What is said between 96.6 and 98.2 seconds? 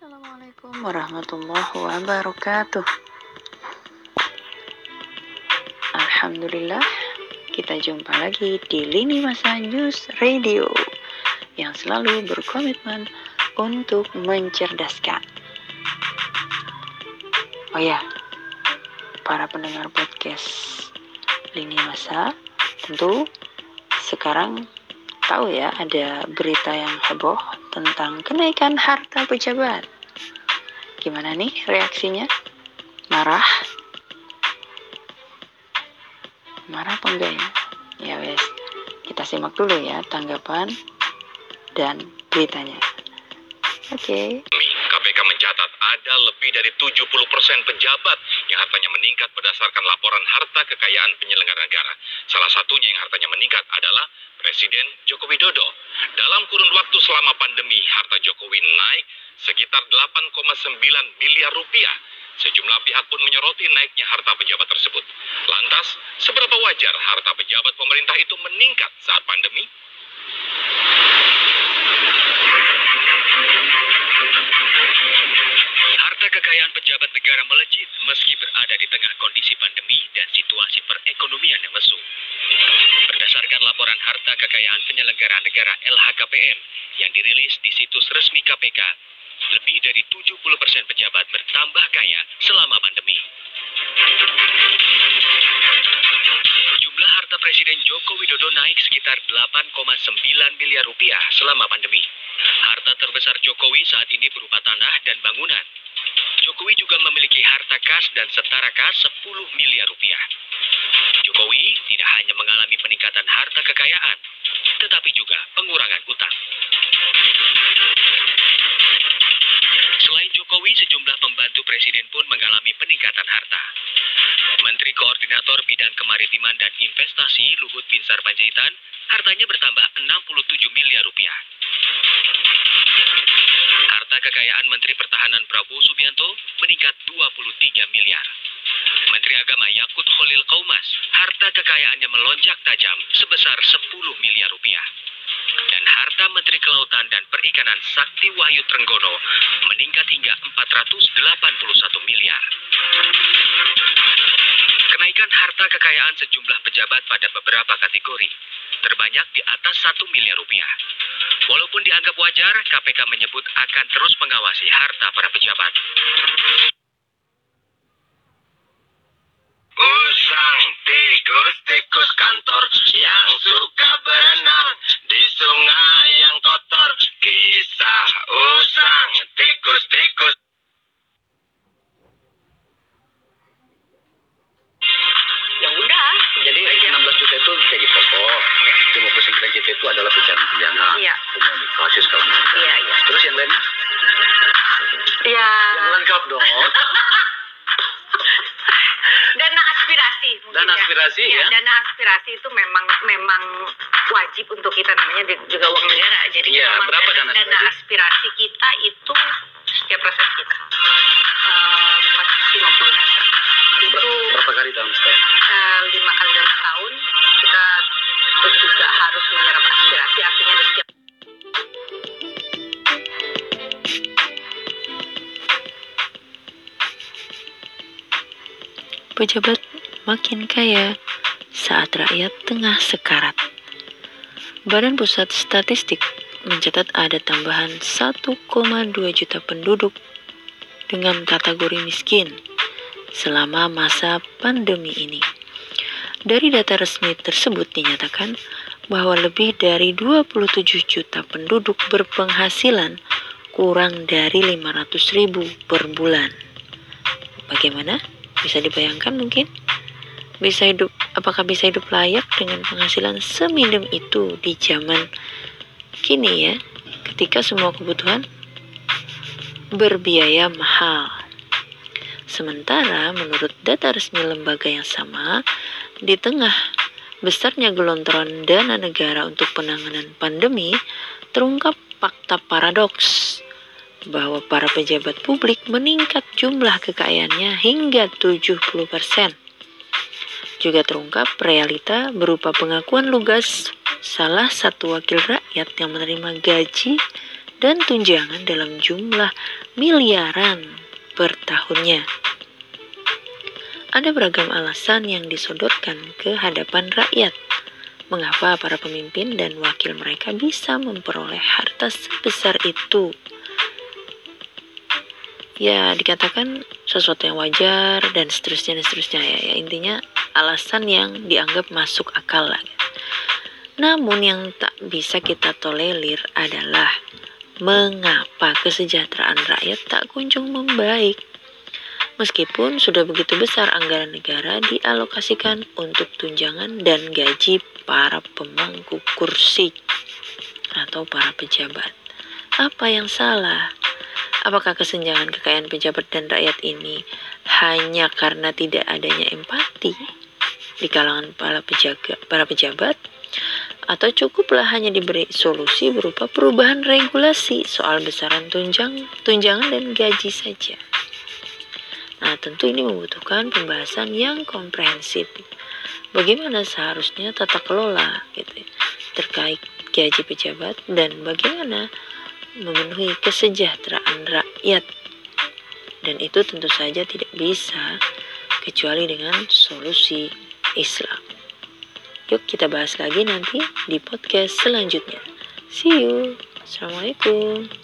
Jumlah harta Presiden Joko